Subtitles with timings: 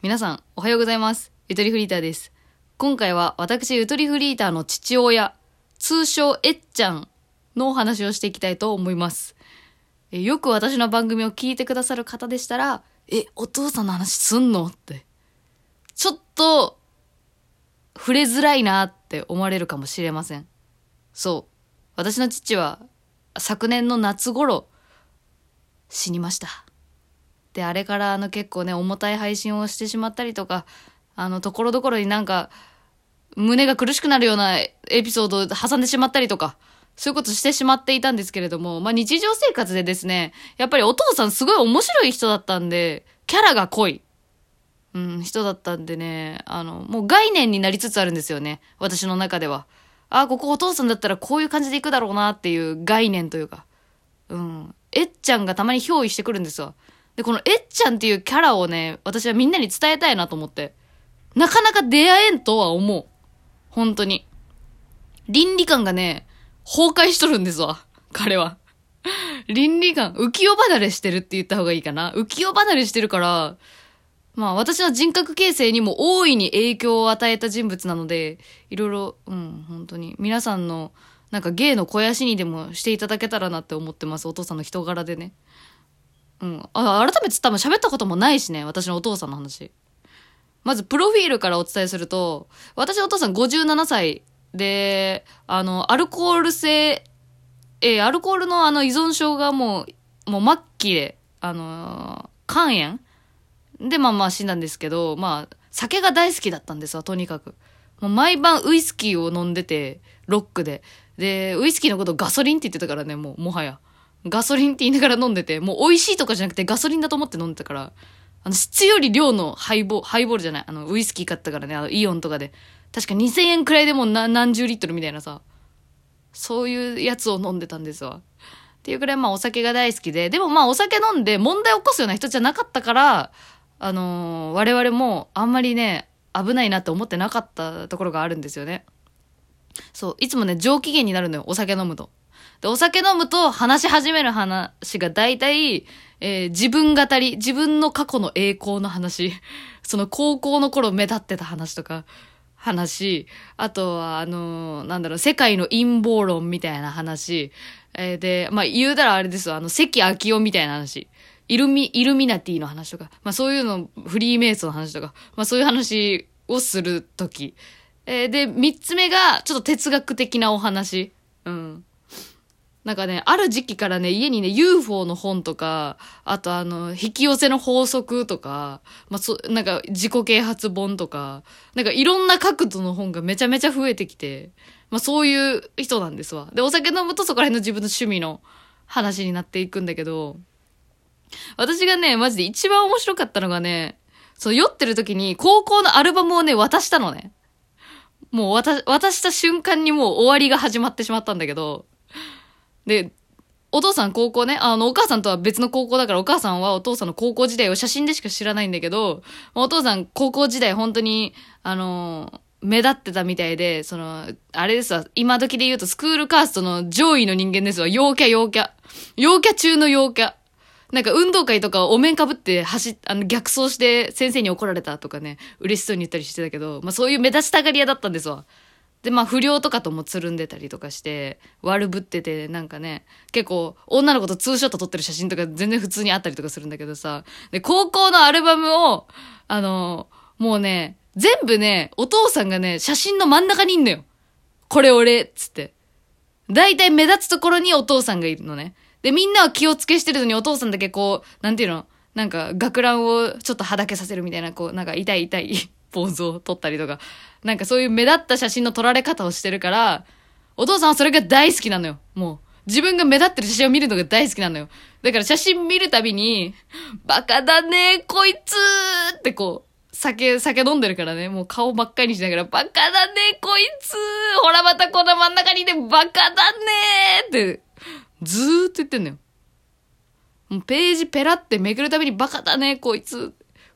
[0.00, 1.32] 皆さん、おはようございます。
[1.48, 2.30] ゆとりフリーターです。
[2.76, 5.34] 今回は私、ゆとりフリーターの父親、
[5.80, 7.08] 通称えっちゃん
[7.56, 9.34] のお話をしていきたいと思います。
[10.12, 15.04] えよく私の番組を聞いてくださる方でしたら、え、お父さんの話すんのって。
[15.96, 16.78] ちょっと、
[17.98, 20.46] 触れづらいなって思われるかもしれません。
[21.12, 21.52] そう。
[21.96, 22.78] 私の父は、
[23.36, 24.68] 昨年の夏頃、
[25.88, 26.67] 死にました。
[27.58, 30.64] で、あれからあの結構ね、重たい配信をしてしまったりとか、
[31.16, 32.50] あの、ところどころになんか、
[33.34, 36.56] 胸が苦しくなるようなエピソードを挟んでしまったりとか、
[36.94, 44.02] そういうことしてしまっていたんですけれども、まあ日常生活でですね、やっぱりお父さんすごい面白い人だったんで、キャラが濃い。
[44.94, 48.60] うん、人だったんでね、あの、もう概念になりつつあるんですよね。
[48.78, 49.66] 私の中では。
[50.10, 53.64] あ、ここお父さんだったらこういう感じでいくだろうなっていう概念というか。
[54.28, 54.74] うん。
[54.92, 56.74] えっちゃんがたまに憑依してくるんですよ。
[57.18, 60.72] で、このえっちゃんっていうキャラをね、私はみんなに伝えたいなと思って。
[61.34, 63.06] なかなか出会えんとは思う。
[63.70, 64.24] 本当に。
[65.28, 66.28] 倫理観がね、
[66.64, 67.84] 崩壊しとるんですわ。
[68.12, 68.56] 彼は。
[69.48, 72.12] 倫理観、浮世離れしてるって言った方がいいかな。
[72.12, 73.56] 浮世離れしてるから、
[74.36, 78.38] まあ私の人格形成にも大いに影響を与えた人物なので、
[78.70, 80.92] いろいろ、うん、本当に、皆さんの、
[81.32, 84.28] なんか芸の肥やしにでもしていただけたらなって思ってます。
[84.28, 85.32] お父さんの人柄でね。
[86.40, 86.68] うん。
[86.72, 89.70] あ、改めて多分喋ったこともないしね、私のお父さんの話。
[90.64, 94.22] まず、プロフィールからお伝えすると、私のお父さん57歳
[94.54, 97.04] で、あの、アルコール性、
[97.80, 99.86] えーアルコールのあの依存症がも
[100.26, 102.98] う、もう末期で、あのー肝
[103.78, 103.88] 炎？
[103.90, 107.54] で、まあまあ死んだんですけど、まあ、酒が大好きだったんですわ、とにかく。
[108.00, 110.82] もう毎晩ウイスキーを飲んでて、ロックで。
[111.18, 113.78] で、ウイスキーのことガソリンって言ってたからね、もう、もはや。
[114.26, 117.92] ガソリンって言いながら飲んでて、もう美味しいとかじゃなくてガソリンだと思って飲んでたから、
[118.42, 122.52] あの、質より量のハイボールハイボールじゃない、あの、ウイスキー買ったからね、あの、イオンとかで。
[122.92, 125.42] 確か2000円くらいでも何何十リットルみたいなさ、
[126.32, 128.16] そういうやつを飲んでたんですわ。
[128.16, 128.20] っ
[128.82, 133.32] ていうくらいまあお酒が大好きで、でもまあお酒飲んで問題起こすような人じゃなかったから、
[133.78, 138.86] あのー我々もあんまりね、危ないなって思ってなかったところがあるんですよね。
[139.92, 142.10] そう、いつもね、上機嫌になるのよ、お酒飲むと。
[142.60, 145.86] で、お酒飲むと話し始める話が大体、
[146.20, 149.32] えー自分語り、自分の過去の栄光の話、
[149.82, 152.04] その高校の頃目立ってた話とか、
[152.56, 153.26] 話、
[153.56, 157.52] あとは、あのーなんだろう、世界の陰謀論みたいな話、
[157.94, 161.06] えーで、まあ、言うたらあれですよ、あの、関明夫みたいな話。
[161.46, 167.54] イルミ、イルミナティの話とか、まあそういうの、フリーメイソンの話とか、まあそういう話をするとき。
[168.04, 171.12] えーで、三つ目が、ちょっと哲学的なお話。
[171.44, 171.84] うん。
[172.88, 181.42] なんかね、ある時期からね、家にね、UFO の本とか、あとあの、引き寄せの法則とか、まあ、そ、なんか自己啓発本とか、
[181.74, 184.52] なんかいろんな角度の本がめちゃめちゃ増えてきて、
[184.88, 186.48] まあそういう人なんですわ。
[186.54, 188.40] で、お酒飲むとそこら辺の自分の趣味の
[188.86, 190.38] 話になっていくんだけど、
[191.58, 193.98] 私がね、マジで一番面白かったのがね、
[194.32, 197.34] そう、酔ってる時に高校のアルバムをね、渡したのね。
[198.30, 201.84] もう渡、渡した瞬間にもう終わりが始まってしまったんだけど、
[202.88, 203.12] で、
[203.70, 209.22] お父さん高校ね、あの、お母さんとは別の高校だから、お母さんはお父さんの高校時代を写真でしか知らないんだけど、
[209.54, 218.70] お父さん高校時代本当に、あの、目立ってたみたいで、その、あれですわ、今時で言うとスクールカーストの上位の人間ですわ、陽キャ陽キャ。
[219.16, 220.32] 陽キャ中の陽キャ。
[220.90, 228.46] なんか運動会とかお面かぶって走っ、あの逆走して先生に怒られたとかね、嬉しそうに言ったりしてたけど、まあそういう目立ちたがり屋だったんですわ。
[229.02, 239.06] で、まあ不良とかともつるんでたりとかして、悪ぶってて、なんかね、結構女の子とツーショット撮ってる写真とか全然普通にあったりとかするんだけどさ、で、高校のアルバムを、
[239.46, 240.08] あの、
[240.38, 244.04] もうね、全部ね、お父さんがね、写真の真ん中にいんのよ。
[244.68, 245.74] これ俺、っつって。
[246.50, 248.74] 大体目立つところにお父さんがいるのね。
[249.02, 256.98] で、みんなは気をつけしてるのにお父さんだけこう、なんていうのなんか学ランをちょっとはだけさせるみたいな、こう、なんか痛い痛いポーズを撮ったりとか、
[257.44, 260.04] なんかそういう目立った写真の撮られ方をしてるから、
[260.56, 261.98] お父さんはそれが大好きなのよ。
[262.14, 262.48] もう。
[262.68, 264.68] 自分が目立ってる写真を見るのが大好きなのよ。
[265.00, 266.54] だから写真見るたびに、
[267.06, 268.54] バカだねこいつ
[269.16, 273.94] ってこう、酒、酒飲んでるからね、もう顔真っ赤にしながら、バカだねこいつ
[274.42, 276.58] ほらまたこの真ん中にいて、バカだね
[277.28, 277.62] って、
[278.20, 279.16] ずーっと言ってんのよ。
[280.50, 283.32] もうページペラってめくるたびにバカだねこいつ。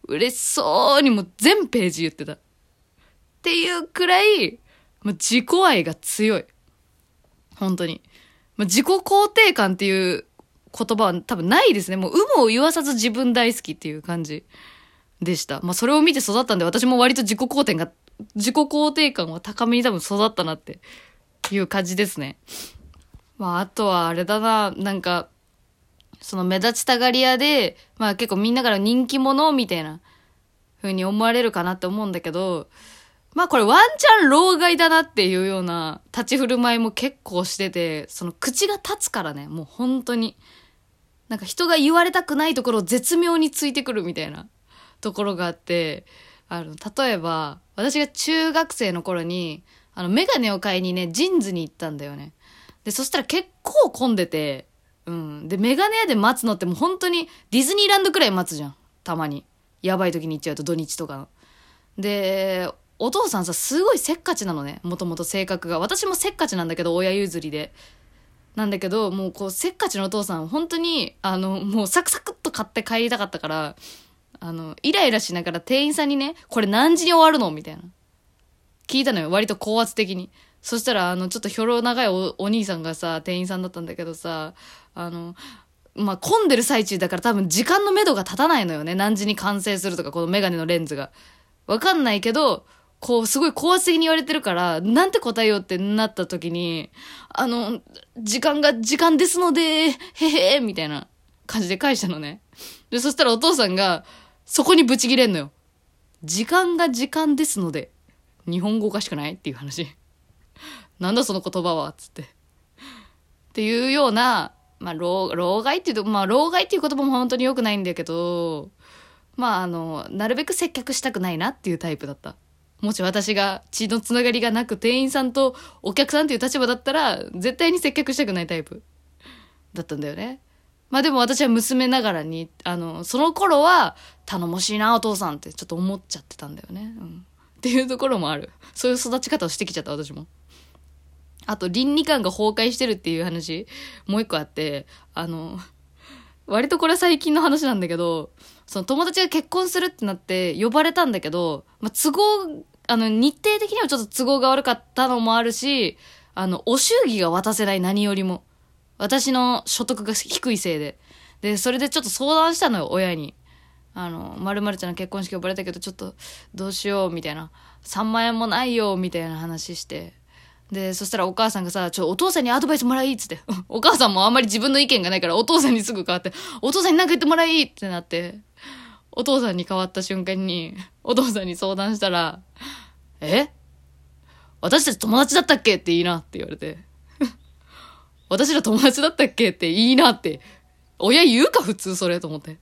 [0.08, 2.34] 嬉しそうにもう全ページ言ってた。
[2.34, 2.38] っ
[3.42, 4.58] ていうくらい、
[5.02, 6.44] もう自己愛が強い。
[7.56, 8.02] 本当に。
[8.56, 10.24] まあ、自己肯定感っていう
[10.76, 11.96] 言葉は多分ないですね。
[11.96, 14.44] もう有無を言わさず自分大好きっていう感じ。
[15.22, 15.60] でした。
[15.62, 17.90] まあそれを見て育ったんで私も割と自己肯定が、
[18.34, 20.80] 自己肯定感は高めに多分育ったなって
[21.50, 22.36] いう感じですね。
[23.38, 25.28] まああとはあれだな、なんか、
[26.22, 30.00] その目立ちたがり屋で、まあ結構みんなから人気者みたいな
[30.80, 32.68] 風に思われるかなって思うんだけど、
[33.34, 40.36] まあこれワンチャン老害だなっていうような立ち振る舞いも結構してて、その口が立つからね、もう本当に。
[41.28, 44.48] なんか人が言われたくないところを絶妙についてくるみたいな
[45.00, 46.04] ところがあって、
[46.48, 49.64] あの、例えば、私が中学生の頃に、
[49.94, 52.34] あの、メガネを買いにね、ジンズに行ったんだよね。
[52.84, 54.66] で、そしたら結構混んでて、
[55.06, 55.48] うん。
[55.48, 58.74] で、メガネ屋で待つのってもう本当にディズニーランドくらい待つじゃん。
[59.04, 59.44] たまに。
[59.82, 61.28] やばい時に行っちゃうと土日とかの。
[61.98, 64.80] で、お父さんさ、すごいせっかちなのね。
[64.84, 65.78] もともと性格が。
[65.80, 67.72] 私もせっかちなんだけど、親譲りで。
[68.54, 73.76] なんだけど、もうこう、せっかちのお父さん、本当に、あの、もうサクサクっと買って帰りたかったから、
[74.38, 77.82] あの、イライラしながら店員さんにね、これ何時に終わるのみたいな。
[78.86, 79.30] 聞いたのよ。
[79.30, 80.30] 割と高圧的に。
[80.62, 84.54] そしたら、あの、ちょっとひょろ長いおお兄さんがさ、店員さんだったんだけどさ、
[84.94, 85.34] あの、
[85.94, 88.94] まあ、混んでる最中だから多分時間の目処が立たないのよね。
[88.94, 91.10] 何時に完成するとか、このメガネのレンズが。
[91.66, 92.64] わかんないけど、
[93.00, 96.90] こう、すごい高圧的に言われてるから、なんて答えようってなった時に、
[97.28, 97.80] あの、
[98.16, 101.08] 時間が時間ですので、へへみたいな
[101.46, 102.40] 感じで返したのね。
[102.90, 104.04] で、そしたらお父さんが、
[104.46, 105.50] そこにブチ切れんのよ。
[106.22, 107.90] 時間が時間ですので、
[108.46, 109.32] 日本語おかしくない？
[109.32, 109.88] っていう話。
[110.98, 112.22] なんだその言葉はつって。
[112.22, 112.26] っ
[113.54, 118.70] ていうような、まあ、老、老害っていうと、まあ、老害っていう言葉も本当に良くないんだけど、
[119.36, 122.36] まあ、あの、なるべく接客したくないなっていうタイプだった。
[122.80, 128.82] もし私が血のつながりがなく店員さんとお客さんっていう立場だったら、絶対に接客したくないタイプ
[129.72, 130.40] だったんだよね。
[130.90, 133.96] まあでも私は娘ながらに、あの、その頃は、
[134.26, 136.94] 頼もしいなお父さんってちょっと思っちゃってたんだよね。
[136.98, 137.26] うん。
[137.56, 138.50] っていうところもある。
[138.74, 140.26] そういう育ち方をしてきちゃった私も。
[141.46, 143.66] あと倫理観が崩壊してるっていう話、
[144.06, 145.58] もう一個あって、あの、
[146.46, 148.30] 割とこれ最近の話なんだけど、
[148.66, 155.98] その友達が結婚するってなって呼ばれたんだけど、まあ、都合、あの、日程的にはちょっと都合が悪かったのもあるし、
[156.34, 158.44] あの、お祝儀が渡せない何よりも。
[158.98, 160.98] 私の所得が低いせいで。
[161.40, 163.34] で、それでちょっと相談したのよ、親に。
[163.94, 166.14] あの、まるちゃんの結婚式呼ばれたけど、ちょっと、
[166.54, 167.50] どうしよう、みたいな。
[167.82, 170.14] 3万円もないよ、みたいな話して。
[170.72, 173.40] で、そしたらお母さんがさ、ちょ、お父さんにアドバイスもらいっつって。
[173.68, 176.32] お母さんもあんまり自分の意見がないから、お父さんにすぐ変わって、
[176.62, 178.40] お父さんに何か言ってもらいってなって、
[179.10, 180.74] お父さんに変わった瞬間に、
[181.04, 182.40] お父さんに相談したら、
[183.20, 183.50] え？
[184.62, 186.78] 私たち友達だったっけっていいなって言われて。
[188.30, 190.40] 私ら友達だったっけっていいなって。
[190.98, 192.58] 親言うか普通それと思って。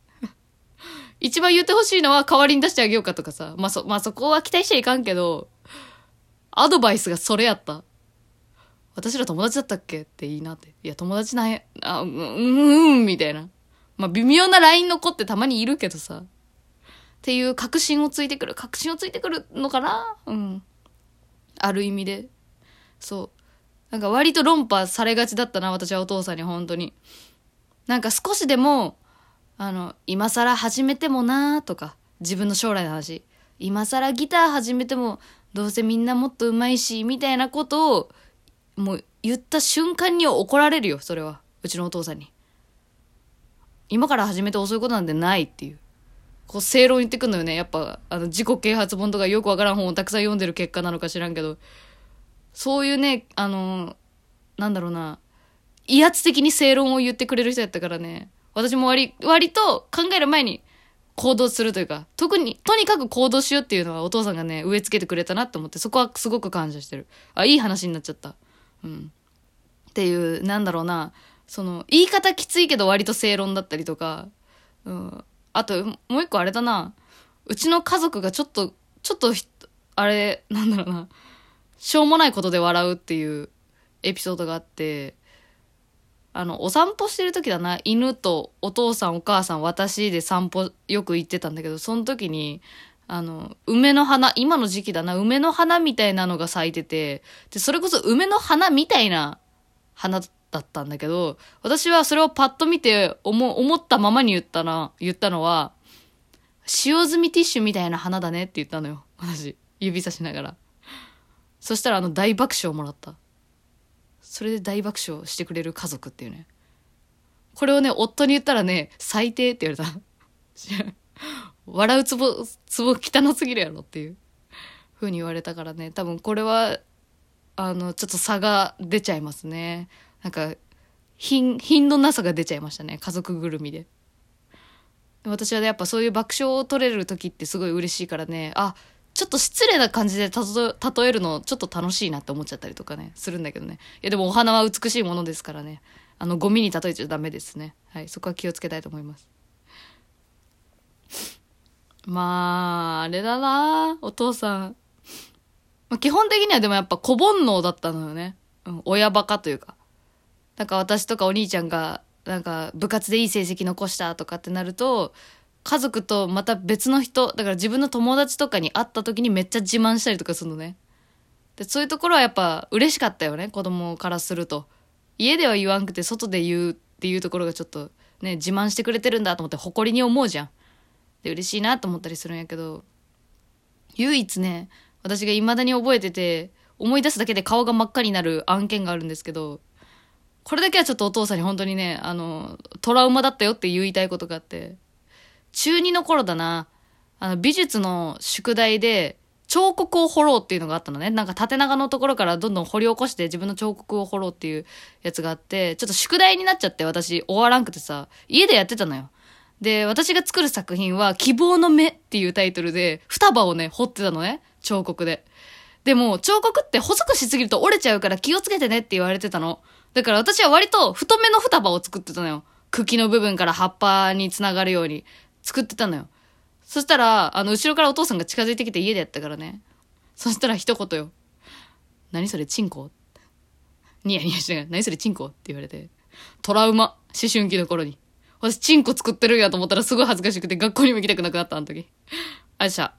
[1.21, 3.55] 一番言ってほしいのは代わりに出してあげようかとかさ。
[3.57, 5.49] まあ、そ、まあ、そこは期待しちゃいかんけど、
[6.51, 7.85] アドバイスがそれやった。
[9.01, 10.75] 私ら友達だったっけっていいなって。
[10.83, 13.49] いや、友達なんや、あ、うん、うん、みたいな。
[13.97, 16.23] まあ、微妙な LINE の子ってたまにいるけどさ。
[16.23, 16.25] っ
[17.23, 18.55] ていう確信をついてくる。
[18.55, 20.17] 確信をついてくるのかな？
[20.27, 20.63] うん。
[21.59, 22.29] ある意味で。
[22.99, 23.41] そう。
[23.91, 26.95] なんか割と論破されがちだったな、私はお父さんに本当に。
[27.87, 28.97] なんか少しでも、
[29.59, 33.23] あの、今更始めてもなーとか、自分の将来の話。
[33.59, 35.21] 今更ギター始めても、
[35.53, 38.11] どうせみんなもっと上手いし、みたいなことを、
[38.77, 41.41] もう言った瞬間に怒られるよ、それは。
[41.63, 42.33] うちのお父さんに。
[43.89, 45.79] 今から始めて遅いことなんてないっていう。
[46.47, 47.55] こう正論言ってくんのよね。
[47.55, 51.59] やっぱ、あの、自己啓発本とかよくわからん本をたくさん読んでる結果なのか知らんけど、
[52.53, 53.97] そういうね、あの、
[54.57, 55.19] なんだろうな、
[55.87, 60.63] 威圧的に正論を言ってくれる人やったからね、私も割、割と考える前に
[61.15, 67.07] 行動するというか、特に、とにかく行動しようっていうのはお父さんがね、植え付けてくれたなと思って、そこはすごく感謝してる。
[67.35, 68.35] あ、いい話になっちゃった。
[68.85, 69.13] うん。
[69.91, 71.13] っていう、なんだろうな、
[71.47, 74.29] その、言い方きついけど割と正論だったりとか、
[74.85, 76.93] うん、あと、もう一個あれだな。
[77.47, 78.73] うちの家族がちょっと、
[79.03, 79.33] ちょっと、
[79.97, 81.09] あれ、なんだろうな。
[81.79, 83.49] しょうもないことで笑うっていう
[84.03, 85.15] エピソードがあって、
[86.33, 87.81] あの、お散歩してる時だな。
[87.85, 92.61] 犬とお父さんお母さん私で散歩よく行ってたんだけど、その時に、
[93.13, 99.41] あの、梅の花、今の時期だな、梅の花みたいなのが咲いてて、で、それこそ梅の花みたいな
[99.95, 100.21] 花
[100.53, 105.73] だったんだけど、私はそれをパッと見て思、思ったままに言ったな、言ったのは、
[106.67, 109.05] 使用済みティッシュみたいな花だねって言ったのよ。
[109.19, 109.57] 私。
[109.81, 110.57] 指さしながら。
[111.59, 113.17] そしたらあの大爆笑をもらった。
[114.21, 116.47] それで大爆笑してくれる家族っていうね。
[117.57, 120.01] これをね、夫に言ったらね、最低って言われた。
[121.73, 124.17] 笑うツボ、ツボ汚すぎるやろっていう
[124.95, 125.91] 風に言われたからね。
[125.91, 126.79] 多分これは、
[127.57, 129.89] あの、ちょっと差が出ちゃいますね。
[130.23, 130.55] なんか、
[131.17, 132.99] 品、品のなさが出ちゃいましたね。
[132.99, 133.87] 家族ぐるみで。
[135.25, 138.75] 私はね、やっぱそういう爆笑を取れる時ってすごい嬉しいからね、あ、
[139.13, 143.79] ちょっと失礼な感じで例えるのちょっと楽しいなって思っちゃったりとかね、するんだけどね。
[144.03, 145.83] いやでもお花は美しいものですからね。
[146.19, 147.75] あの、ゴミに例えちゃダメですね。
[147.89, 149.29] はい、そこは気をつけたいと思います。
[152.11, 154.77] まあ、あれだなお父さん。
[155.89, 158.37] まあ、基本的にはでもやっぱ小煩悩だったのよね。
[158.65, 159.77] うん、親バカというか。
[160.57, 165.15] なんか私とかお兄ちゃんが、なんか部活でいい成績残したとかってなると、
[165.63, 170.75] 家族とまた別の人、だから自分の友達とかに会った時にめっちゃ自慢したりとかするのね。
[171.55, 174.67] で、そういうところはやっぱ嬉しかったよね、子供からすると。
[175.17, 180.51] 家では言わんくて外で言うっていうところがちょっとね、自慢してくれてるんだと思って誇りに思うじゃん。
[181.23, 182.85] で、嬉しいなと思ったりするんやけど、
[183.97, 184.69] 唯一ね、
[185.03, 189.61] 私が未だに覚えてて、思い出すだけで顔が真っ赤になる案件があるんですけど、
[190.45, 194.77] これだけはちょっとお父さんに本当にね、あの、トラウマだったよって言いたいことがあって、
[195.53, 196.67] 中2の頃だな、
[197.19, 201.11] あの、美術の宿題で、彫刻を彫ろうっていうのがあったのね。
[201.11, 204.65] なんか縦長のところからどんどん掘り起こして自分の彫刻を彫ろうっていう
[205.03, 209.11] やつがあって、ちょっと宿題になっちゃって私終わらんくてさ、家でやってたのよ。
[209.61, 214.41] で、私が作る作品は、希望の目っていうタイトルで、双葉をね、彫ってたのね。
[214.63, 215.25] 彫刻で。
[215.85, 219.61] でも、彫刻って細くしすぎると折れちゃうから気をつけてねって言われてたの。
[219.93, 222.45] だから私は割と太めの双葉を作ってたのよ。
[222.71, 225.05] 茎の部分から葉っぱにつながるように
[225.43, 226.09] 作ってたのよ。
[226.63, 229.61] そしたら、あの、後ろからお父さんが近づいてきて家でやったからね。
[230.15, 231.11] そしたら一言よ。
[232.13, 232.91] 何それ、チンコ？
[234.05, 235.27] ニヤニヤしながら、何それ、チンコ？
[235.27, 235.89] って言われて。
[236.43, 236.97] トラウマ。
[237.09, 237.99] 思春期の頃に。
[238.41, 241.87] 私、チンコ作ってるんやと思ったらすごい恥ずかしくて学校にも行きたくなくなった、あの時。
[242.59, 242.95] あいしゃ。